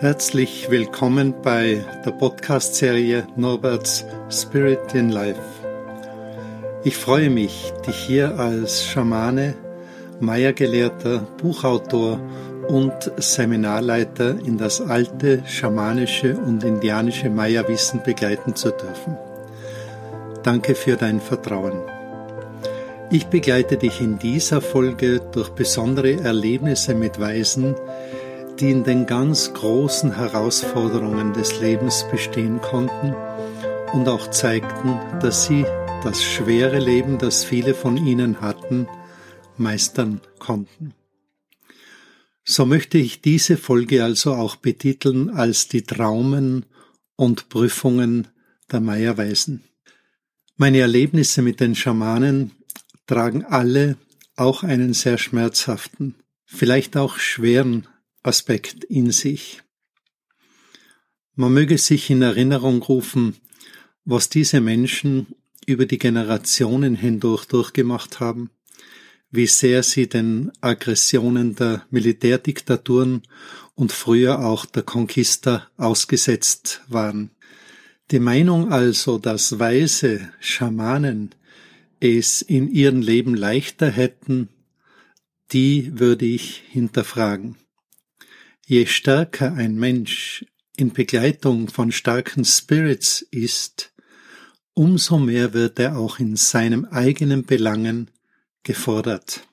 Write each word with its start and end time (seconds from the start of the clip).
Herzlich 0.00 0.70
willkommen 0.70 1.34
bei 1.42 1.84
der 2.04 2.10
Podcast-Serie 2.10 3.26
Norberts 3.36 4.04
Spirit 4.30 4.94
in 4.94 5.08
Life. 5.08 5.40
Ich 6.84 6.96
freue 6.96 7.30
mich, 7.30 7.72
dich 7.86 7.96
hier 7.96 8.38
als 8.38 8.84
Schamane, 8.84 9.54
Maya-Gelehrter, 10.20 11.26
Buchautor 11.38 12.20
und 12.68 13.12
Seminarleiter 13.16 14.38
in 14.44 14.58
das 14.58 14.80
alte 14.80 15.42
schamanische 15.46 16.36
und 16.36 16.62
indianische 16.62 17.30
Maya-Wissen 17.30 18.02
begleiten 18.04 18.54
zu 18.54 18.70
dürfen. 18.70 19.16
Danke 20.42 20.74
für 20.74 20.96
dein 20.96 21.20
Vertrauen. 21.20 21.80
Ich 23.10 23.26
begleite 23.26 23.76
dich 23.76 24.00
in 24.00 24.18
dieser 24.18 24.60
Folge 24.60 25.20
durch 25.32 25.50
besondere 25.50 26.20
Erlebnisse 26.20 26.94
mit 26.94 27.20
Weisen, 27.20 27.76
die 28.60 28.70
in 28.70 28.84
den 28.84 29.06
ganz 29.06 29.52
großen 29.52 30.14
Herausforderungen 30.16 31.32
des 31.32 31.60
Lebens 31.60 32.06
bestehen 32.10 32.60
konnten 32.60 33.14
und 33.92 34.08
auch 34.08 34.30
zeigten, 34.30 34.98
dass 35.20 35.46
sie 35.46 35.64
das 36.02 36.22
schwere 36.22 36.78
Leben, 36.78 37.18
das 37.18 37.44
viele 37.44 37.74
von 37.74 37.96
ihnen 37.96 38.40
hatten, 38.40 38.88
meistern 39.58 40.20
konnten. 40.38 40.94
So 42.44 42.64
möchte 42.64 42.98
ich 42.98 43.20
diese 43.20 43.56
Folge 43.56 44.04
also 44.04 44.34
auch 44.34 44.56
betiteln 44.56 45.30
als 45.30 45.68
die 45.68 45.82
Traumen 45.82 46.64
und 47.16 47.48
Prüfungen 47.48 48.28
der 48.70 48.80
Meierweisen. 48.80 49.64
Meine 50.56 50.78
Erlebnisse 50.78 51.42
mit 51.42 51.60
den 51.60 51.74
Schamanen 51.74 52.52
tragen 53.06 53.44
alle 53.44 53.96
auch 54.36 54.62
einen 54.62 54.94
sehr 54.94 55.18
schmerzhaften, 55.18 56.14
vielleicht 56.44 56.96
auch 56.96 57.18
schweren 57.18 57.88
Aspekt 58.26 58.82
in 58.84 59.12
sich. 59.12 59.62
Man 61.34 61.52
möge 61.52 61.78
sich 61.78 62.10
in 62.10 62.22
Erinnerung 62.22 62.82
rufen, 62.82 63.36
was 64.04 64.28
diese 64.28 64.60
Menschen 64.60 65.28
über 65.66 65.86
die 65.86 65.98
Generationen 65.98 66.94
hindurch 66.94 67.44
durchgemacht 67.44 68.18
haben, 68.18 68.50
wie 69.30 69.46
sehr 69.46 69.82
sie 69.82 70.08
den 70.08 70.50
Aggressionen 70.60 71.54
der 71.54 71.86
Militärdiktaturen 71.90 73.22
und 73.74 73.92
früher 73.92 74.44
auch 74.44 74.64
der 74.66 74.82
Conquista 74.82 75.68
ausgesetzt 75.76 76.82
waren. 76.88 77.30
Die 78.10 78.20
Meinung 78.20 78.72
also, 78.72 79.18
dass 79.18 79.58
weise 79.58 80.32
Schamanen 80.40 81.34
es 82.00 82.42
in 82.42 82.68
ihrem 82.68 83.02
Leben 83.02 83.34
leichter 83.34 83.90
hätten, 83.90 84.48
die 85.52 85.98
würde 85.98 86.24
ich 86.24 86.62
hinterfragen. 86.70 87.56
Je 88.68 88.84
stärker 88.86 89.52
ein 89.52 89.76
Mensch 89.76 90.44
in 90.76 90.92
Begleitung 90.92 91.68
von 91.68 91.92
starken 91.92 92.44
Spirits 92.44 93.22
ist, 93.30 93.92
umso 94.74 95.20
mehr 95.20 95.54
wird 95.54 95.78
er 95.78 95.96
auch 95.96 96.18
in 96.18 96.34
seinem 96.34 96.84
eigenen 96.84 97.44
Belangen 97.44 98.10
gefordert. 98.64 99.46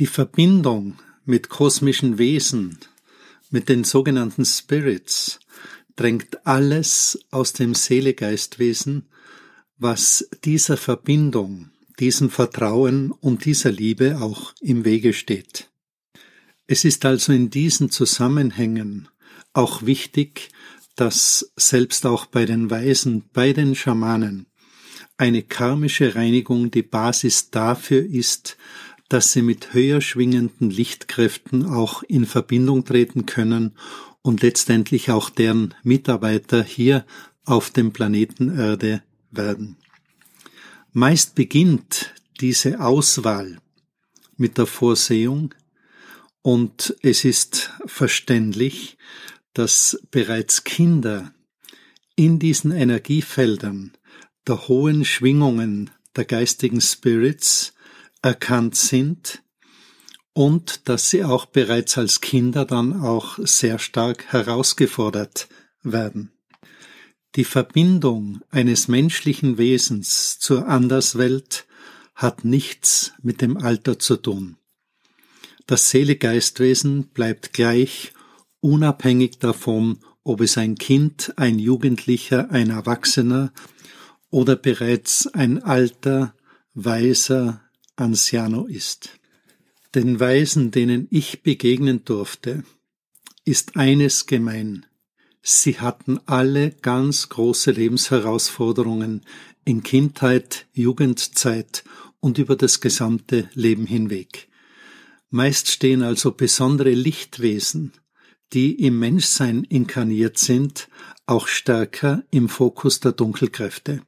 Die 0.00 0.06
Verbindung 0.06 0.98
mit 1.24 1.48
kosmischen 1.48 2.18
Wesen, 2.18 2.80
mit 3.50 3.68
den 3.68 3.84
sogenannten 3.84 4.44
Spirits, 4.44 5.38
drängt 5.94 6.44
alles 6.44 7.20
aus 7.30 7.52
dem 7.52 7.76
Seelegeistwesen, 7.76 9.06
was 9.78 10.28
dieser 10.42 10.76
Verbindung, 10.76 11.70
diesem 12.00 12.30
Vertrauen 12.30 13.12
und 13.12 13.44
dieser 13.44 13.70
Liebe 13.70 14.20
auch 14.20 14.54
im 14.60 14.84
Wege 14.84 15.12
steht. 15.12 15.70
Es 16.72 16.84
ist 16.84 17.04
also 17.04 17.32
in 17.32 17.50
diesen 17.50 17.90
Zusammenhängen 17.90 19.08
auch 19.52 19.86
wichtig, 19.86 20.50
dass 20.94 21.50
selbst 21.56 22.06
auch 22.06 22.26
bei 22.26 22.44
den 22.44 22.70
Weisen, 22.70 23.24
bei 23.32 23.52
den 23.52 23.74
Schamanen, 23.74 24.46
eine 25.16 25.42
karmische 25.42 26.14
Reinigung 26.14 26.70
die 26.70 26.84
Basis 26.84 27.50
dafür 27.50 28.06
ist, 28.06 28.56
dass 29.08 29.32
sie 29.32 29.42
mit 29.42 29.74
höher 29.74 30.00
schwingenden 30.00 30.70
Lichtkräften 30.70 31.66
auch 31.66 32.04
in 32.04 32.24
Verbindung 32.24 32.84
treten 32.84 33.26
können 33.26 33.76
und 34.22 34.40
letztendlich 34.40 35.10
auch 35.10 35.28
deren 35.28 35.74
Mitarbeiter 35.82 36.62
hier 36.62 37.04
auf 37.44 37.70
dem 37.70 37.92
Planeten 37.92 38.56
Erde 38.56 39.02
werden. 39.32 39.76
Meist 40.92 41.34
beginnt 41.34 42.14
diese 42.40 42.78
Auswahl 42.78 43.58
mit 44.36 44.56
der 44.56 44.66
Vorsehung, 44.66 45.52
und 46.42 46.96
es 47.02 47.24
ist 47.24 47.70
verständlich, 47.86 48.96
dass 49.52 50.00
bereits 50.10 50.64
Kinder 50.64 51.32
in 52.16 52.38
diesen 52.38 52.72
Energiefeldern 52.72 53.92
der 54.46 54.68
hohen 54.68 55.04
Schwingungen 55.04 55.90
der 56.16 56.24
geistigen 56.24 56.80
Spirits 56.80 57.74
erkannt 58.22 58.76
sind 58.76 59.42
und 60.32 60.88
dass 60.88 61.10
sie 61.10 61.24
auch 61.24 61.46
bereits 61.46 61.98
als 61.98 62.20
Kinder 62.20 62.64
dann 62.64 63.00
auch 63.00 63.38
sehr 63.42 63.78
stark 63.78 64.32
herausgefordert 64.32 65.48
werden. 65.82 66.32
Die 67.36 67.44
Verbindung 67.44 68.40
eines 68.50 68.88
menschlichen 68.88 69.56
Wesens 69.58 70.38
zur 70.38 70.66
Anderswelt 70.66 71.66
hat 72.14 72.44
nichts 72.44 73.12
mit 73.22 73.40
dem 73.40 73.56
Alter 73.56 73.98
zu 73.98 74.16
tun. 74.16 74.56
Das 75.70 75.88
Seele-Geistwesen 75.88 77.10
bleibt 77.10 77.52
gleich, 77.52 78.12
unabhängig 78.58 79.38
davon, 79.38 80.00
ob 80.24 80.40
es 80.40 80.58
ein 80.58 80.74
Kind, 80.74 81.32
ein 81.36 81.60
Jugendlicher, 81.60 82.50
ein 82.50 82.70
Erwachsener 82.70 83.52
oder 84.30 84.56
bereits 84.56 85.28
ein 85.28 85.62
alter, 85.62 86.34
weiser 86.74 87.62
Anciano 87.94 88.66
ist. 88.66 89.20
Den 89.94 90.18
Weisen, 90.18 90.72
denen 90.72 91.06
ich 91.08 91.44
begegnen 91.44 92.04
durfte, 92.04 92.64
ist 93.44 93.76
eines 93.76 94.26
gemein. 94.26 94.86
Sie 95.40 95.78
hatten 95.78 96.18
alle 96.26 96.72
ganz 96.72 97.28
große 97.28 97.70
Lebensherausforderungen 97.70 99.24
in 99.64 99.84
Kindheit, 99.84 100.66
Jugendzeit 100.72 101.84
und 102.18 102.38
über 102.38 102.56
das 102.56 102.80
gesamte 102.80 103.48
Leben 103.54 103.86
hinweg. 103.86 104.49
Meist 105.30 105.68
stehen 105.68 106.02
also 106.02 106.32
besondere 106.32 106.90
Lichtwesen, 106.90 107.92
die 108.52 108.72
im 108.84 108.98
Menschsein 108.98 109.62
inkarniert 109.62 110.38
sind, 110.38 110.88
auch 111.26 111.46
stärker 111.46 112.24
im 112.32 112.48
Fokus 112.48 112.98
der 112.98 113.12
Dunkelkräfte. 113.12 114.02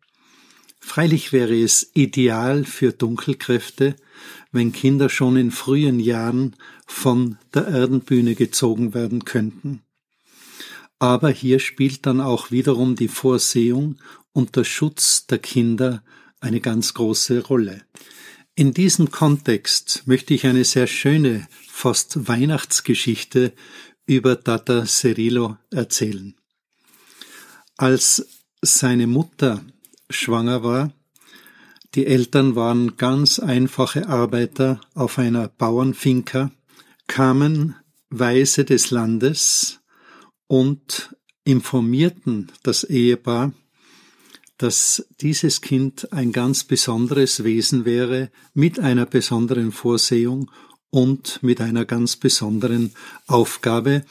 Freilich 0.81 1.33
wäre 1.33 1.55
es 1.55 1.93
ideal 1.95 2.65
für 2.65 2.93
Dunkelkräfte, 2.93 3.95
wenn 4.51 4.73
Kinder 4.73 5.09
schon 5.09 5.37
in 5.37 5.53
frühen 5.53 6.01
Jahren 6.01 6.57
von 6.87 7.39
der 7.55 7.69
Erdenbühne 7.69 8.35
gezogen 8.35 8.93
werden 8.93 9.25
könnten. 9.25 9.83
Aber 10.99 11.31
hier 11.31 11.61
spielt 11.61 12.05
dann 12.05 12.21
auch 12.21 12.51
wiederum 12.51 12.97
die 12.97 13.09
Vorsehung 13.09 13.97
und 14.33 14.57
der 14.57 14.65
Schutz 14.65 15.27
der 15.29 15.39
Kinder 15.39 16.03
eine 16.41 16.61
ganz 16.61 16.95
große 16.95 17.45
Rolle. 17.45 17.83
In 18.55 18.75
diesem 18.75 19.11
Kontext 19.11 20.03
möchte 20.05 20.35
ich 20.35 20.47
eine 20.47 20.65
sehr 20.65 20.87
schöne, 20.87 21.49
fast 21.67 22.29
Weihnachtsgeschichte 22.29 23.55
über 24.05 24.39
Tata 24.45 24.85
Cerilo 24.85 25.57
erzählen. 25.71 26.35
Als 27.79 28.27
seine 28.61 29.07
Mutter 29.07 29.65
schwanger 30.11 30.63
war, 30.63 30.93
die 31.95 32.07
Eltern 32.07 32.55
waren 32.55 32.99
ganz 32.99 33.39
einfache 33.39 34.09
Arbeiter 34.09 34.83
auf 34.95 35.19
einer 35.19 35.49
Bauernfinca, 35.49 36.51
kamen 37.07 37.75
Weise 38.11 38.67
des 38.67 38.91
Landes 38.91 39.81
und 40.47 41.17
informierten 41.45 42.53
das 42.63 42.85
Ehepaar, 42.85 43.53
dass 44.63 45.05
dieses 45.21 45.61
Kind 45.61 46.13
ein 46.13 46.31
ganz 46.31 46.63
besonderes 46.63 47.43
Wesen 47.43 47.85
wäre, 47.85 48.31
mit 48.55 48.79
einer 48.79 49.07
besonderen 49.07 49.73
Vorsehung 49.73 50.53
und 50.91 51.43
mit 51.43 51.61
einer 51.61 51.85
ganz 51.85 52.17
besonderen 52.17 52.95
Aufgabe, 53.27 54.05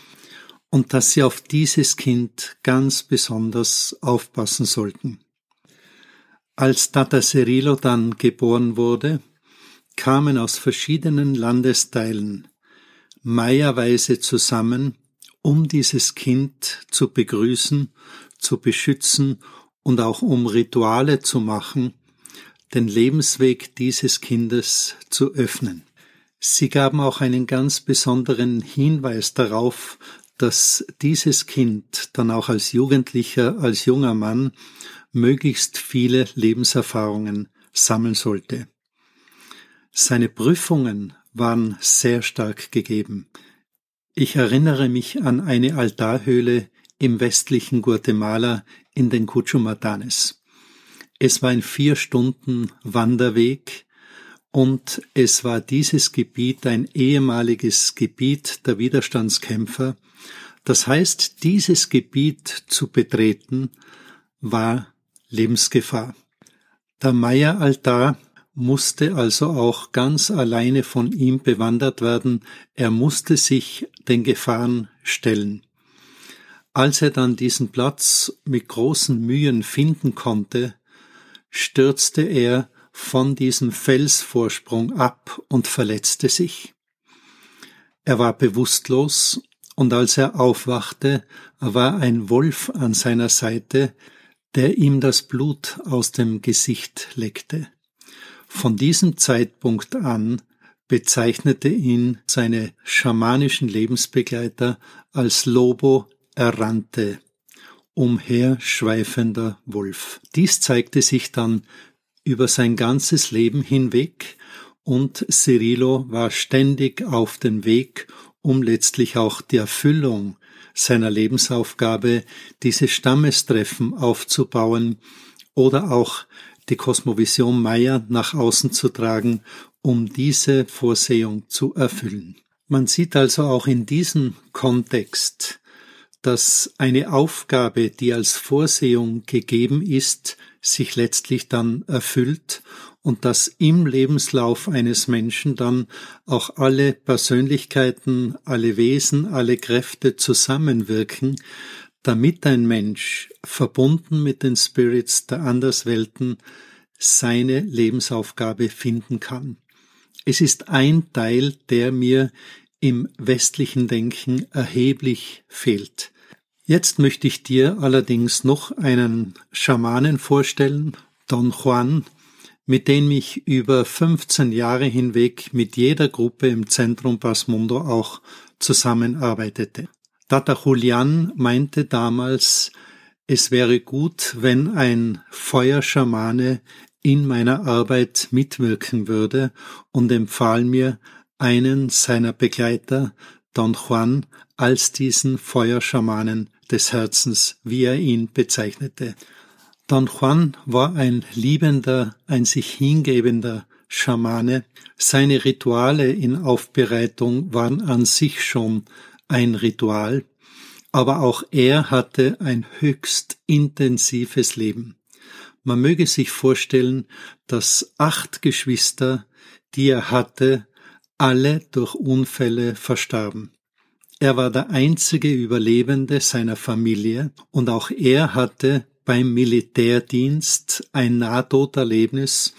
und 0.70 0.94
dass 0.94 1.12
sie 1.12 1.24
auf 1.24 1.40
dieses 1.40 1.96
Kind 1.96 2.58
ganz 2.64 3.04
besonders 3.04 3.98
aufpassen 4.02 4.66
sollten. 4.66 5.20
Als 6.58 6.92
Tata 6.92 7.22
Cerilo 7.22 7.76
dann 7.76 8.18
geboren 8.18 8.76
wurde, 8.76 9.22
kamen 9.96 10.38
aus 10.38 10.58
verschiedenen 10.58 11.34
Landesteilen 11.36 12.48
Meierweise 13.22 14.20
zusammen, 14.20 14.98
um 15.42 15.68
dieses 15.68 16.16
Kind 16.16 16.86
zu 16.92 17.12
begrüßen, 17.12 17.94
zu 18.38 18.60
beschützen 18.60 19.40
und 19.84 20.02
auch 20.02 20.22
um 20.22 20.46
Rituale 20.46 21.20
zu 21.20 21.40
machen, 21.40 21.94
den 22.74 22.88
Lebensweg 22.88 23.76
dieses 23.76 24.22
Kindes 24.22 24.96
zu 25.10 25.34
öffnen. 25.34 25.84
Sie 26.40 26.70
gaben 26.70 27.00
auch 27.00 27.22
einen 27.22 27.46
ganz 27.46 27.82
besonderen 27.82 28.62
Hinweis 28.62 29.34
darauf, 29.34 30.00
dass 30.38 30.86
dieses 31.02 31.46
Kind 31.46 32.10
dann 32.14 32.32
auch 32.32 32.50
als 32.50 32.72
Jugendlicher, 32.72 33.60
als 33.60 33.86
junger 33.86 34.16
Mann 34.16 34.54
möglichst 35.12 35.78
viele 35.78 36.28
Lebenserfahrungen 36.34 37.50
sammeln 37.74 38.16
sollte. 38.16 38.68
Seine 39.92 40.30
Prüfungen 40.30 41.14
waren 41.34 41.78
sehr 41.80 42.22
stark 42.22 42.72
gegeben. 42.72 43.28
Ich 44.14 44.36
erinnere 44.36 44.90
mich 44.90 45.22
an 45.22 45.42
eine 45.42 45.76
Altarhöhle 45.76 46.70
im 47.02 47.20
westlichen 47.20 47.82
Guatemala 47.82 48.64
in 48.94 49.10
den 49.10 49.26
Cuchumatanes. 49.26 50.44
Es 51.18 51.42
war 51.42 51.50
ein 51.50 51.64
vier 51.64 51.96
Stunden 51.96 52.72
Wanderweg 52.84 53.88
und 54.52 55.02
es 55.16 55.44
war 55.44 55.62
dieses 55.62 56.12
Gebiet 56.12 56.68
ein 56.68 56.88
ehemaliges 56.94 57.96
Gebiet 57.96 58.68
der 58.68 58.78
Widerstandskämpfer. 58.78 59.96
Das 60.64 60.86
heißt, 60.86 61.44
dieses 61.44 61.90
Gebiet 61.90 62.48
zu 62.68 62.92
betreten 62.92 63.72
war 64.40 64.94
Lebensgefahr. 65.28 66.14
Der 67.02 67.14
Maya-Altar 67.14 68.16
musste 68.54 69.16
also 69.16 69.48
auch 69.48 69.92
ganz 69.92 70.30
alleine 70.30 70.84
von 70.84 71.12
ihm 71.12 71.40
bewandert 71.40 72.02
werden, 72.02 72.42
er 72.76 72.92
musste 72.92 73.38
sich 73.38 73.88
den 74.08 74.24
Gefahren 74.24 74.88
stellen. 75.02 75.66
Als 76.74 77.02
er 77.02 77.10
dann 77.10 77.36
diesen 77.36 77.70
Platz 77.70 78.32
mit 78.46 78.68
großen 78.70 79.20
Mühen 79.20 79.64
finden 79.64 80.16
konnte, 80.16 80.76
stürzte 81.50 82.22
er 82.22 82.70
von 82.94 83.36
diesem 83.36 83.72
Felsvorsprung 83.72 84.98
ab 84.98 85.42
und 85.50 85.68
verletzte 85.68 86.30
sich. 86.30 86.74
Er 88.04 88.20
war 88.20 88.38
bewusstlos, 88.38 89.42
und 89.76 89.94
als 89.94 90.18
er 90.18 90.40
aufwachte, 90.40 91.24
war 91.60 91.98
ein 91.98 92.30
Wolf 92.30 92.70
an 92.70 92.94
seiner 92.94 93.30
Seite, 93.30 93.96
der 94.56 94.78
ihm 94.78 95.00
das 95.00 95.24
Blut 95.24 95.80
aus 95.86 96.12
dem 96.12 96.42
Gesicht 96.42 97.10
leckte. 97.16 97.68
Von 98.48 98.76
diesem 98.76 99.18
Zeitpunkt 99.18 99.96
an 99.96 100.42
bezeichnete 100.88 101.70
ihn 101.70 102.20
seine 102.28 102.74
schamanischen 102.84 103.70
Lebensbegleiter 103.70 104.78
als 105.14 105.46
Lobo 105.46 106.10
errannte, 106.36 107.20
umherschweifender 107.94 109.60
Wolf. 109.66 110.22
Dies 110.36 110.60
zeigte 110.62 111.02
sich 111.02 111.32
dann 111.32 111.64
über 112.24 112.48
sein 112.48 112.76
ganzes 112.76 113.32
Leben 113.32 113.62
hinweg 113.62 114.38
und 114.84 115.26
Cirilo 115.32 116.06
war 116.10 116.32
ständig 116.32 117.04
auf 117.04 117.38
dem 117.38 117.66
Weg, 117.66 118.08
um 118.42 118.64
letztlich 118.64 119.18
auch 119.18 119.42
die 119.42 119.58
Erfüllung 119.58 120.38
seiner 120.74 121.10
Lebensaufgabe, 121.10 122.24
diese 122.64 122.88
Stammestreffen 122.88 123.94
aufzubauen 123.94 124.98
oder 125.54 125.92
auch 125.92 126.26
die 126.70 126.76
Kosmovision 126.76 127.62
Maya 127.62 128.04
nach 128.08 128.34
außen 128.34 128.72
zu 128.72 128.90
tragen, 128.90 129.42
um 129.82 130.12
diese 130.12 130.66
Vorsehung 130.66 131.50
zu 131.50 131.74
erfüllen. 131.76 132.38
Man 132.68 132.88
sieht 132.88 133.16
also 133.16 133.44
auch 133.44 133.68
in 133.68 133.86
diesem 133.86 134.36
Kontext, 134.54 135.61
dass 136.22 136.74
eine 136.78 137.12
Aufgabe, 137.12 137.90
die 137.90 138.14
als 138.14 138.34
Vorsehung 138.34 139.24
gegeben 139.26 139.82
ist, 139.82 140.38
sich 140.62 140.96
letztlich 140.96 141.50
dann 141.50 141.84
erfüllt 141.88 142.62
und 143.02 143.26
dass 143.26 143.48
im 143.48 143.88
Lebenslauf 143.88 144.70
eines 144.70 145.08
Menschen 145.08 145.56
dann 145.56 145.88
auch 146.26 146.58
alle 146.58 146.94
Persönlichkeiten, 146.94 148.36
alle 148.46 148.78
Wesen, 148.78 149.26
alle 149.26 149.58
Kräfte 149.58 150.16
zusammenwirken, 150.16 151.36
damit 152.04 152.46
ein 152.46 152.68
Mensch, 152.68 153.30
verbunden 153.44 154.22
mit 154.22 154.44
den 154.44 154.56
Spirits 154.56 155.26
der 155.26 155.42
Anderswelten, 155.42 156.38
seine 157.00 157.62
Lebensaufgabe 157.62 158.70
finden 158.70 159.20
kann. 159.20 159.58
Es 160.26 160.40
ist 160.40 160.70
ein 160.70 161.12
Teil, 161.14 161.56
der 161.70 161.92
mir 161.92 162.32
im 162.80 163.08
westlichen 163.18 163.88
Denken 163.88 164.46
erheblich 164.52 165.44
fehlt. 165.48 166.11
Jetzt 166.72 167.00
möchte 167.00 167.28
ich 167.28 167.44
dir 167.44 167.80
allerdings 167.82 168.46
noch 168.46 168.72
einen 168.78 169.34
Schamanen 169.52 170.18
vorstellen, 170.18 170.96
Don 171.28 171.52
Juan, 171.52 172.06
mit 172.66 172.88
dem 172.88 173.12
ich 173.12 173.46
über 173.46 173.84
15 173.84 174.54
Jahre 174.54 174.86
hinweg 174.86 175.54
mit 175.54 175.76
jeder 175.76 176.08
Gruppe 176.08 176.48
im 176.48 176.68
Zentrum 176.68 177.20
Pasmundo 177.20 177.82
auch 177.82 178.22
zusammenarbeitete. 178.60 179.90
Tata 180.30 180.58
Julian 180.64 181.34
meinte 181.36 181.84
damals, 181.84 182.72
es 183.28 183.52
wäre 183.52 183.82
gut, 183.82 184.38
wenn 184.40 184.70
ein 184.70 185.22
Feuerschamane 185.30 186.62
in 187.04 187.28
meiner 187.28 187.68
Arbeit 187.68 188.30
mitwirken 188.32 189.10
würde 189.10 189.52
und 189.92 190.10
empfahl 190.10 190.64
mir 190.64 191.00
einen 191.38 191.90
seiner 191.90 192.32
Begleiter, 192.32 193.14
Don 193.54 193.74
Juan, 193.74 194.26
als 194.56 194.94
diesen 194.94 195.38
Feuerschamanen 195.38 196.50
des 196.72 196.94
Herzens, 196.94 197.58
wie 197.64 197.84
er 197.84 197.98
ihn 197.98 198.30
bezeichnete. 198.32 199.16
Don 199.88 200.08
Juan 200.08 200.56
war 200.66 200.96
ein 200.96 201.26
liebender, 201.34 202.16
ein 202.26 202.46
sich 202.46 202.72
hingebender 202.72 203.68
Schamane. 203.88 204.64
Seine 204.96 205.44
Rituale 205.44 206.12
in 206.12 206.38
Aufbereitung 206.38 207.54
waren 207.54 207.82
an 207.82 208.06
sich 208.06 208.44
schon 208.44 208.86
ein 209.28 209.56
Ritual, 209.56 210.24
aber 210.92 211.20
auch 211.20 211.44
er 211.52 211.92
hatte 211.92 212.38
ein 212.40 212.66
höchst 212.80 213.38
intensives 213.48 214.56
Leben. 214.56 214.96
Man 215.64 215.82
möge 215.82 216.08
sich 216.08 216.32
vorstellen, 216.32 217.06
dass 217.48 217.94
acht 217.98 218.42
Geschwister, 218.42 219.26
die 219.76 219.90
er 219.90 220.10
hatte, 220.10 220.68
alle 221.18 221.60
durch 221.72 221.94
Unfälle 221.94 222.76
verstarben. 222.76 223.52
Er 224.22 224.38
war 224.38 224.52
der 224.52 224.70
einzige 224.70 225.34
Überlebende 225.34 226.20
seiner 226.20 226.56
Familie 226.56 227.32
und 227.50 227.72
auch 227.72 227.90
er 227.90 228.36
hatte 228.36 228.86
beim 229.04 229.34
Militärdienst 229.34 230.88
ein 230.92 231.18
Nahtoderlebnis, 231.18 232.54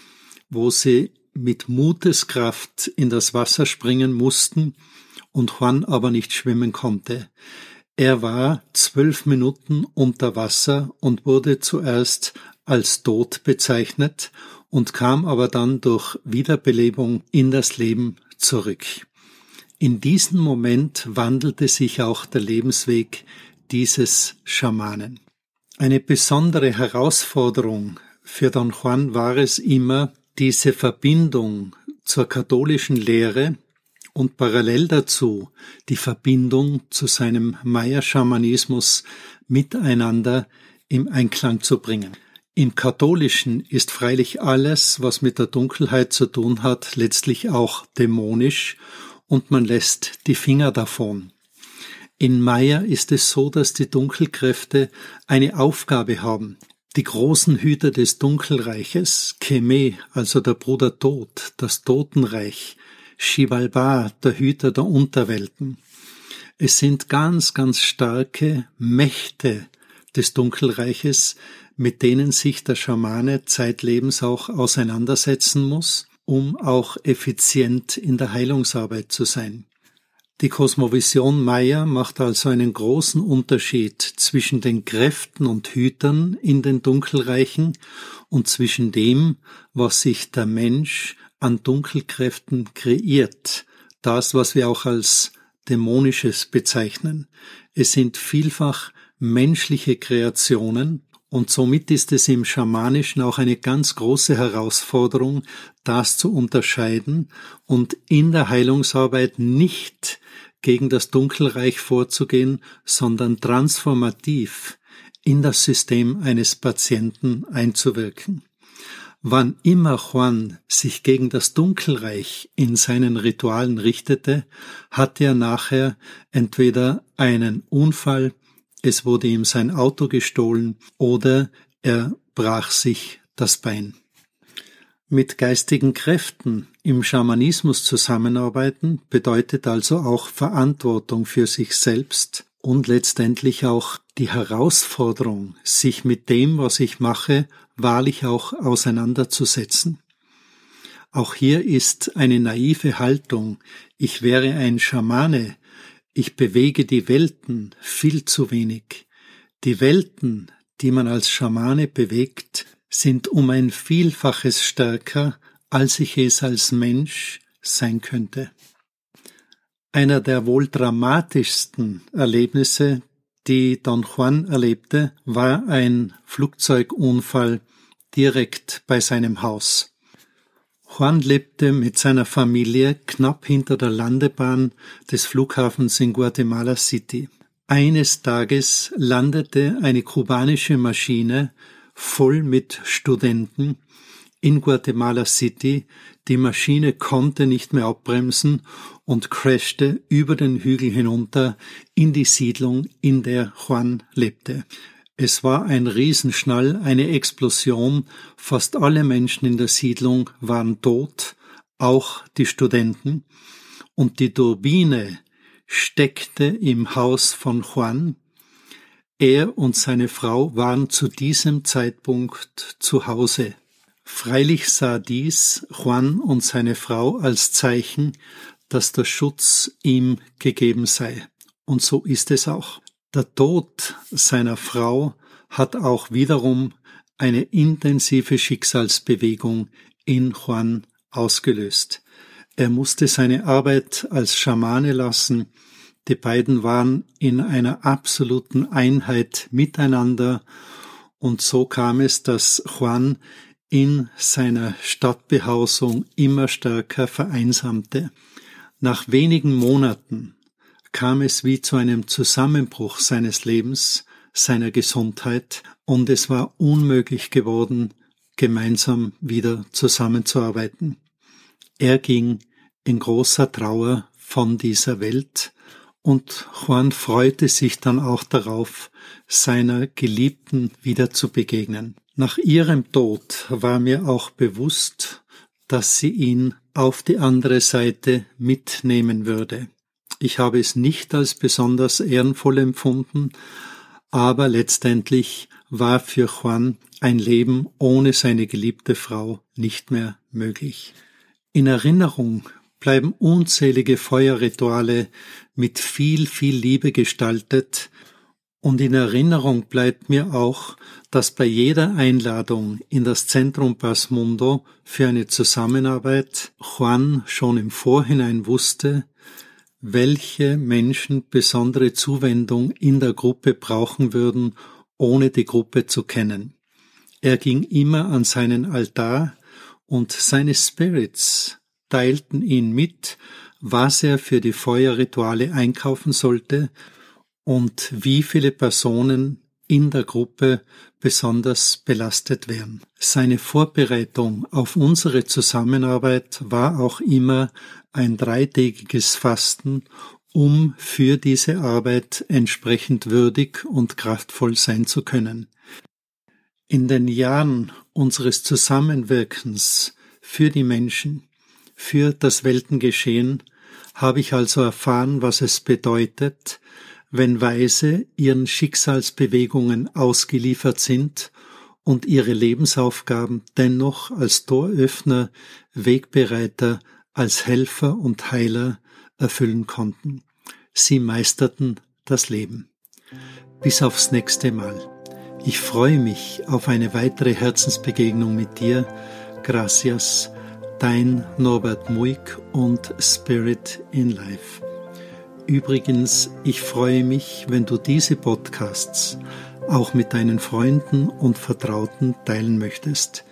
wo 0.49 0.69
sie 0.69 1.11
mit 1.33 1.69
Muteskraft 1.69 2.87
in 2.97 3.09
das 3.09 3.33
Wasser 3.33 3.65
springen 3.65 4.11
mussten 4.11 4.75
und 5.31 5.53
Juan 5.57 5.85
aber 5.85 6.11
nicht 6.11 6.33
schwimmen 6.33 6.73
konnte. 6.73 7.29
Er 7.95 8.21
war 8.21 8.61
zwölf 8.73 9.25
Minuten 9.25 9.85
unter 9.93 10.35
Wasser 10.35 10.93
und 10.99 11.25
wurde 11.25 11.61
zuerst 11.61 12.33
als 12.65 13.03
tot 13.03 13.45
bezeichnet 13.45 14.33
und 14.69 14.91
kam 14.91 15.25
aber 15.25 15.47
dann 15.47 15.79
durch 15.79 16.19
Wiederbelebung 16.25 17.23
in 17.31 17.51
das 17.51 17.77
Leben 17.77 18.17
zurück. 18.37 18.85
In 19.83 19.99
diesem 19.99 20.39
Moment 20.39 21.03
wandelte 21.09 21.67
sich 21.67 22.01
auch 22.01 22.25
der 22.25 22.39
Lebensweg 22.39 23.25
dieses 23.69 24.37
Schamanen. 24.45 25.19
Eine 25.77 25.99
besondere 25.99 26.77
Herausforderung 26.77 27.99
für 28.21 28.49
Don 28.49 28.71
Juan 28.71 29.13
war 29.13 29.35
es 29.35 29.59
immer, 29.59 30.13
diese 30.39 30.71
Verbindung 30.71 31.75
zur 32.05 32.29
katholischen 32.29 32.95
Lehre 32.95 33.57
und 34.13 34.37
parallel 34.37 34.87
dazu 34.87 35.49
die 35.89 35.97
Verbindung 35.97 36.83
zu 36.89 37.07
seinem 37.07 37.57
Maya-Schamanismus 37.63 39.03
miteinander 39.49 40.47
im 40.87 41.09
Einklang 41.09 41.59
zu 41.59 41.79
bringen. 41.79 42.15
Im 42.55 42.75
Katholischen 42.75 43.59
ist 43.59 43.91
freilich 43.91 44.41
alles, 44.41 45.01
was 45.01 45.21
mit 45.21 45.39
der 45.39 45.47
Dunkelheit 45.47 46.13
zu 46.13 46.27
tun 46.27 46.63
hat, 46.63 46.95
letztlich 46.95 47.49
auch 47.49 47.85
dämonisch 47.97 48.77
und 49.33 49.49
man 49.49 49.65
lässt 49.65 50.27
die 50.27 50.35
Finger 50.35 50.71
davon. 50.71 51.31
In 52.19 52.39
Maya 52.39 52.81
ist 52.81 53.11
es 53.11 53.31
so, 53.31 53.49
dass 53.49 53.73
die 53.73 53.89
Dunkelkräfte 53.89 54.91
eine 55.25 55.57
Aufgabe 55.57 56.21
haben, 56.21 56.59
die 56.95 57.01
großen 57.01 57.57
Hüter 57.57 57.89
des 57.89 58.19
Dunkelreiches, 58.19 59.37
Keme, 59.39 59.97
also 60.11 60.39
der 60.39 60.53
Bruder 60.53 60.99
Tod, 60.99 61.53
das 61.57 61.81
Totenreich, 61.81 62.77
Shivalba, 63.17 64.11
der 64.23 64.37
Hüter 64.37 64.71
der 64.71 64.85
Unterwelten. 64.85 65.79
Es 66.59 66.77
sind 66.77 67.09
ganz, 67.09 67.55
ganz 67.55 67.79
starke 67.79 68.67
Mächte 68.77 69.65
des 70.15 70.35
Dunkelreiches, 70.35 71.37
mit 71.75 72.03
denen 72.03 72.31
sich 72.31 72.63
der 72.65 72.75
Schamane 72.75 73.45
zeitlebens 73.45 74.21
auch 74.21 74.49
auseinandersetzen 74.49 75.67
muss, 75.67 76.05
um 76.25 76.55
auch 76.55 76.97
effizient 77.03 77.97
in 77.97 78.17
der 78.17 78.33
Heilungsarbeit 78.33 79.11
zu 79.11 79.25
sein. 79.25 79.65
Die 80.41 80.49
Kosmovision 80.49 81.43
Maya 81.43 81.85
macht 81.85 82.19
also 82.19 82.49
einen 82.49 82.73
großen 82.73 83.21
Unterschied 83.21 84.01
zwischen 84.01 84.61
den 84.61 84.83
Kräften 84.83 85.45
und 85.45 85.69
Hütern 85.69 86.37
in 86.41 86.61
den 86.61 86.81
Dunkelreichen 86.81 87.77
und 88.29 88.47
zwischen 88.47 88.91
dem, 88.91 89.37
was 89.73 90.01
sich 90.01 90.31
der 90.31 90.45
Mensch 90.45 91.15
an 91.39 91.61
Dunkelkräften 91.63 92.73
kreiert, 92.73 93.65
das, 94.01 94.33
was 94.33 94.55
wir 94.55 94.67
auch 94.67 94.85
als 94.85 95.31
Dämonisches 95.69 96.47
bezeichnen. 96.47 97.27
Es 97.73 97.93
sind 97.93 98.17
vielfach 98.17 98.91
menschliche 99.19 99.95
Kreationen 99.95 101.05
und 101.33 101.49
somit 101.49 101.89
ist 101.89 102.11
es 102.11 102.27
im 102.27 102.45
Schamanischen 102.45 103.23
auch 103.23 103.39
eine 103.39 103.55
ganz 103.55 103.95
große 103.95 104.37
Herausforderung, 104.37 105.41
das 105.83 106.15
zu 106.15 106.31
unterscheiden 106.31 107.29
und 107.65 107.97
in 108.07 108.31
der 108.31 108.49
Heilungsarbeit 108.49 109.39
nicht 109.39 110.19
gegen 110.61 110.89
das 110.89 111.09
Dunkelreich 111.09 111.79
vorzugehen, 111.79 112.61
sondern 112.85 113.39
transformativ 113.39 114.77
in 115.23 115.41
das 115.41 115.63
System 115.63 116.21
eines 116.21 116.55
Patienten 116.55 117.45
einzuwirken. 117.45 118.43
Wann 119.23 119.55
immer 119.63 119.97
Juan 119.97 120.59
sich 120.67 121.01
gegen 121.01 121.29
das 121.29 121.55
Dunkelreich 121.55 122.51
in 122.55 122.75
seinen 122.75 123.17
Ritualen 123.17 123.79
richtete, 123.79 124.45
hatte 124.91 125.23
er 125.23 125.33
nachher 125.33 125.97
entweder 126.29 127.03
einen 127.17 127.63
Unfall, 127.69 128.35
es 128.83 129.05
wurde 129.05 129.27
ihm 129.27 129.45
sein 129.45 129.71
Auto 129.71 130.07
gestohlen 130.07 130.77
oder 130.97 131.49
er 131.81 132.15
brach 132.35 132.69
sich 132.69 133.21
das 133.35 133.57
Bein. 133.57 133.95
Mit 135.09 135.37
geistigen 135.37 135.93
Kräften 135.93 136.67
im 136.83 137.01
Schamanismus 137.01 137.83
zusammenarbeiten 137.85 139.01
bedeutet 139.09 139.67
also 139.67 139.99
auch 139.99 140.27
Verantwortung 140.27 141.25
für 141.25 141.47
sich 141.47 141.75
selbst 141.75 142.45
und 142.59 142.87
letztendlich 142.87 143.65
auch 143.65 143.99
die 144.17 144.29
Herausforderung, 144.29 145.55
sich 145.63 146.03
mit 146.03 146.29
dem, 146.29 146.57
was 146.57 146.79
ich 146.79 146.99
mache, 146.99 147.47
wahrlich 147.75 148.25
auch 148.25 148.53
auseinanderzusetzen. 148.53 149.99
Auch 151.11 151.35
hier 151.35 151.63
ist 151.63 152.17
eine 152.17 152.39
naive 152.39 152.99
Haltung, 152.99 153.59
ich 153.97 154.23
wäre 154.23 154.53
ein 154.55 154.79
Schamane, 154.79 155.55
ich 156.13 156.35
bewege 156.35 156.85
die 156.85 157.07
Welten 157.07 157.75
viel 157.81 158.25
zu 158.25 158.51
wenig. 158.51 159.07
Die 159.63 159.79
Welten, 159.79 160.51
die 160.81 160.91
man 160.91 161.07
als 161.07 161.29
Schamane 161.29 161.87
bewegt, 161.87 162.65
sind 162.89 163.27
um 163.27 163.49
ein 163.49 163.71
Vielfaches 163.71 164.63
stärker, 164.63 165.39
als 165.69 165.99
ich 165.99 166.17
es 166.17 166.43
als 166.43 166.71
Mensch 166.71 167.39
sein 167.61 168.01
könnte. 168.01 168.51
Einer 169.91 170.21
der 170.21 170.45
wohl 170.45 170.67
dramatischsten 170.67 172.01
Erlebnisse, 172.13 173.01
die 173.47 173.81
Don 173.81 174.03
Juan 174.03 174.47
erlebte, 174.47 175.13
war 175.25 175.67
ein 175.67 176.13
Flugzeugunfall 176.25 177.61
direkt 178.15 178.83
bei 178.87 178.99
seinem 178.99 179.41
Haus. 179.41 179.92
Juan 180.95 181.21
lebte 181.21 181.71
mit 181.71 181.97
seiner 181.97 182.23
Familie 182.23 182.93
knapp 183.07 183.47
hinter 183.47 183.77
der 183.77 183.89
Landebahn 183.89 184.73
des 185.11 185.25
Flughafens 185.25 185.99
in 185.99 186.13
Guatemala 186.13 186.75
City. 186.75 187.29
Eines 187.65 188.21
Tages 188.21 188.93
landete 188.95 189.79
eine 189.81 190.03
kubanische 190.03 190.77
Maschine 190.77 191.51
voll 191.95 192.43
mit 192.43 192.79
Studenten 192.83 193.77
in 194.39 194.61
Guatemala 194.61 195.25
City. 195.25 195.87
Die 196.27 196.37
Maschine 196.37 196.93
konnte 196.93 197.47
nicht 197.47 197.73
mehr 197.73 197.85
abbremsen 197.85 198.61
und 199.03 199.31
crashte 199.31 200.03
über 200.09 200.35
den 200.35 200.59
Hügel 200.59 200.91
hinunter 200.91 201.57
in 201.95 202.13
die 202.13 202.25
Siedlung, 202.25 202.87
in 203.01 203.23
der 203.23 203.51
Juan 203.67 204.03
lebte. 204.13 204.63
Es 205.15 205.43
war 205.43 205.65
ein 205.65 205.85
Riesenschnall, 205.85 206.81
eine 206.83 207.09
Explosion, 207.09 208.07
fast 208.35 208.75
alle 208.75 209.03
Menschen 209.03 209.45
in 209.45 209.57
der 209.57 209.67
Siedlung 209.67 210.31
waren 210.41 210.81
tot, 210.81 211.35
auch 211.77 212.23
die 212.37 212.47
Studenten, 212.47 213.23
und 213.93 214.19
die 214.19 214.33
Turbine 214.33 215.19
steckte 215.67 216.45
im 216.45 216.95
Haus 216.95 217.33
von 217.33 217.61
Juan. 217.61 218.15
Er 219.19 219.55
und 219.55 219.75
seine 219.75 220.07
Frau 220.07 220.55
waren 220.55 220.89
zu 220.89 221.07
diesem 221.07 221.63
Zeitpunkt 221.63 222.77
zu 222.79 223.05
Hause. 223.05 223.53
Freilich 224.03 224.69
sah 224.69 224.97
dies 224.97 225.67
Juan 225.69 226.19
und 226.19 226.43
seine 226.43 226.73
Frau 226.73 227.17
als 227.17 227.51
Zeichen, 227.51 228.13
dass 228.67 228.91
der 228.91 229.05
Schutz 229.05 229.77
ihm 229.83 230.17
gegeben 230.39 230.87
sei. 230.87 231.27
Und 231.65 231.83
so 231.83 232.03
ist 232.03 232.31
es 232.31 232.47
auch. 232.47 232.82
Der 233.13 233.35
Tod 233.35 233.95
seiner 234.09 234.57
Frau 234.57 235.13
hat 235.47 235.75
auch 235.75 236.09
wiederum 236.09 236.73
eine 237.19 237.43
intensive 237.43 238.39
Schicksalsbewegung 238.39 239.69
in 240.03 240.31
Juan 240.31 240.87
ausgelöst. 241.11 242.01
Er 242.55 242.69
musste 242.69 243.07
seine 243.07 243.45
Arbeit 243.45 244.07
als 244.09 244.35
Schamane 244.35 244.93
lassen. 244.93 245.45
Die 246.07 246.15
beiden 246.15 246.63
waren 246.63 247.05
in 247.19 247.39
einer 247.39 247.85
absoluten 247.85 248.65
Einheit 248.71 249.47
miteinander 249.51 250.41
und 251.19 251.39
so 251.39 251.67
kam 251.67 252.01
es, 252.01 252.23
dass 252.23 252.63
Juan 252.65 253.19
in 253.69 254.09
seiner 254.17 254.73
Stadtbehausung 254.81 256.05
immer 256.15 256.47
stärker 256.47 257.07
vereinsamte. 257.07 258.09
Nach 258.79 259.05
wenigen 259.07 259.53
Monaten 259.53 260.35
kam 260.93 261.21
es 261.21 261.43
wie 261.43 261.59
zu 261.59 261.75
einem 261.75 262.07
Zusammenbruch 262.07 262.99
seines 262.99 263.43
Lebens, 263.43 264.05
seiner 264.31 264.71
Gesundheit, 264.71 265.63
und 265.85 266.09
es 266.09 266.29
war 266.29 266.53
unmöglich 266.57 267.29
geworden, 267.29 267.93
gemeinsam 268.37 269.11
wieder 269.19 269.65
zusammenzuarbeiten. 269.71 270.97
Er 271.77 271.97
ging 271.97 272.39
in 272.85 272.99
großer 272.99 273.51
Trauer 273.51 274.07
von 274.17 274.57
dieser 274.57 275.01
Welt, 275.01 275.51
und 276.01 276.47
Juan 276.61 276.91
freute 276.91 277.47
sich 277.47 277.79
dann 277.79 277.99
auch 277.99 278.23
darauf, 278.23 278.91
seiner 279.27 279.87
Geliebten 279.87 280.71
wieder 280.81 281.09
zu 281.09 281.29
begegnen. 281.29 281.95
Nach 282.15 282.37
ihrem 282.37 282.91
Tod 282.91 283.45
war 283.49 283.79
mir 283.79 284.07
auch 284.07 284.29
bewusst, 284.29 285.23
dass 285.67 285.97
sie 285.97 286.11
ihn 286.11 286.55
auf 286.73 287.03
die 287.03 287.17
andere 287.17 287.61
Seite 287.61 288.25
mitnehmen 288.37 289.25
würde. 289.25 289.69
Ich 290.23 290.39
habe 290.39 290.57
es 290.57 290.77
nicht 290.77 291.13
als 291.13 291.35
besonders 291.35 291.99
ehrenvoll 291.99 292.57
empfunden, 292.59 293.33
aber 294.09 294.47
letztendlich 294.47 295.49
war 295.69 295.99
für 295.99 296.29
Juan 296.29 296.77
ein 297.01 297.19
Leben 297.19 297.67
ohne 297.77 298.13
seine 298.13 298.47
geliebte 298.47 298.95
Frau 298.95 299.41
nicht 299.57 299.91
mehr 299.91 300.17
möglich. 300.31 300.93
In 301.51 301.67
Erinnerung 301.67 302.47
bleiben 302.79 303.13
unzählige 303.19 303.97
Feuerrituale 303.97 305.09
mit 305.55 305.77
viel, 305.77 306.25
viel 306.25 306.55
Liebe 306.55 306.93
gestaltet, 306.93 307.89
und 308.61 308.79
in 308.79 308.93
Erinnerung 308.93 309.65
bleibt 309.65 310.07
mir 310.07 310.33
auch, 310.33 310.77
dass 311.11 311.31
bei 311.31 311.43
jeder 311.43 311.95
Einladung 311.95 312.79
in 312.87 313.03
das 313.03 313.27
Zentrum 313.27 313.75
Pasmundo 313.75 314.63
für 314.85 315.09
eine 315.09 315.27
Zusammenarbeit 315.27 316.53
Juan 316.61 317.23
schon 317.25 317.57
im 317.57 317.71
Vorhinein 317.71 318.47
wusste, 318.47 319.03
welche 319.85 320.55
Menschen 320.55 321.25
besondere 321.29 321.91
Zuwendung 321.91 322.71
in 322.71 323.01
der 323.01 323.13
Gruppe 323.13 323.53
brauchen 323.53 324.13
würden, 324.13 324.55
ohne 324.97 325.29
die 325.29 325.43
Gruppe 325.43 325.85
zu 325.87 326.03
kennen. 326.03 326.53
Er 327.19 327.35
ging 327.35 327.63
immer 327.63 328.05
an 328.05 328.23
seinen 328.23 328.65
Altar 328.65 329.35
und 329.85 330.13
seine 330.13 330.53
Spirits 330.53 331.57
teilten 331.89 332.41
ihn 332.41 332.71
mit, 332.71 333.17
was 333.59 334.03
er 334.03 334.19
für 334.19 334.39
die 334.39 334.53
Feuerrituale 334.53 335.51
einkaufen 335.51 336.13
sollte 336.13 336.69
und 337.43 337.89
wie 337.91 338.23
viele 338.23 338.51
Personen 338.51 339.41
in 339.67 339.89
der 339.89 340.05
Gruppe 340.05 340.61
besonders 341.01 341.75
belastet 341.77 342.47
werden. 342.47 342.81
Seine 342.97 343.37
Vorbereitung 343.37 344.45
auf 344.51 344.77
unsere 344.77 345.25
Zusammenarbeit 345.25 346.39
war 346.45 346.79
auch 346.79 347.01
immer 347.01 347.51
ein 347.93 348.17
dreitägiges 348.17 349.15
Fasten, 349.15 349.83
um 350.33 350.73
für 350.77 351.17
diese 351.17 351.59
Arbeit 351.59 352.25
entsprechend 352.27 353.07
würdig 353.09 353.63
und 353.65 353.97
kraftvoll 353.97 354.57
sein 354.57 354.85
zu 354.85 355.03
können. 355.03 355.47
In 356.67 356.87
den 356.87 357.07
Jahren 357.07 357.71
unseres 357.93 358.43
Zusammenwirkens 358.43 359.95
für 360.21 360.49
die 360.49 360.63
Menschen, 360.63 361.27
für 361.75 362.13
das 362.13 362.43
Weltengeschehen, 362.43 363.43
habe 363.93 364.19
ich 364.19 364.33
also 364.33 364.61
erfahren, 364.61 365.21
was 365.21 365.41
es 365.41 365.59
bedeutet, 365.59 366.59
wenn 367.11 367.41
Weise 367.41 368.07
ihren 368.15 368.47
Schicksalsbewegungen 368.47 369.95
ausgeliefert 369.95 370.79
sind 370.79 371.31
und 371.83 372.07
ihre 372.07 372.33
Lebensaufgaben 372.33 373.43
dennoch 373.55 374.09
als 374.09 374.45
Toröffner, 374.47 375.29
Wegbereiter, 375.75 376.79
als 377.13 377.45
Helfer 377.45 377.97
und 377.97 378.31
Heiler 378.31 378.79
erfüllen 379.17 379.67
konnten. 379.67 380.23
Sie 380.73 380.99
meisterten 380.99 381.79
das 382.05 382.29
Leben. 382.29 382.69
Bis 383.61 383.81
aufs 383.81 384.11
nächste 384.11 384.51
Mal. 384.51 384.89
Ich 385.45 385.59
freue 385.59 385.99
mich 385.99 386.41
auf 386.47 386.67
eine 386.67 386.93
weitere 386.93 387.33
Herzensbegegnung 387.33 388.35
mit 388.35 388.59
dir. 388.59 388.87
Gracias 389.43 390.31
Dein 390.79 391.23
Norbert 391.37 391.89
Muick 391.89 392.37
und 392.51 392.93
Spirit 392.99 393.81
in 393.91 394.11
Life. 394.11 394.61
Übrigens, 395.47 396.31
ich 396.43 396.61
freue 396.61 397.03
mich, 397.03 397.45
wenn 397.47 397.65
du 397.65 397.77
diese 397.77 398.15
Podcasts 398.15 399.17
auch 399.69 399.93
mit 399.93 400.13
deinen 400.13 400.39
Freunden 400.39 401.07
und 401.07 401.37
Vertrauten 401.37 402.15
teilen 402.25 402.57
möchtest. 402.57 403.23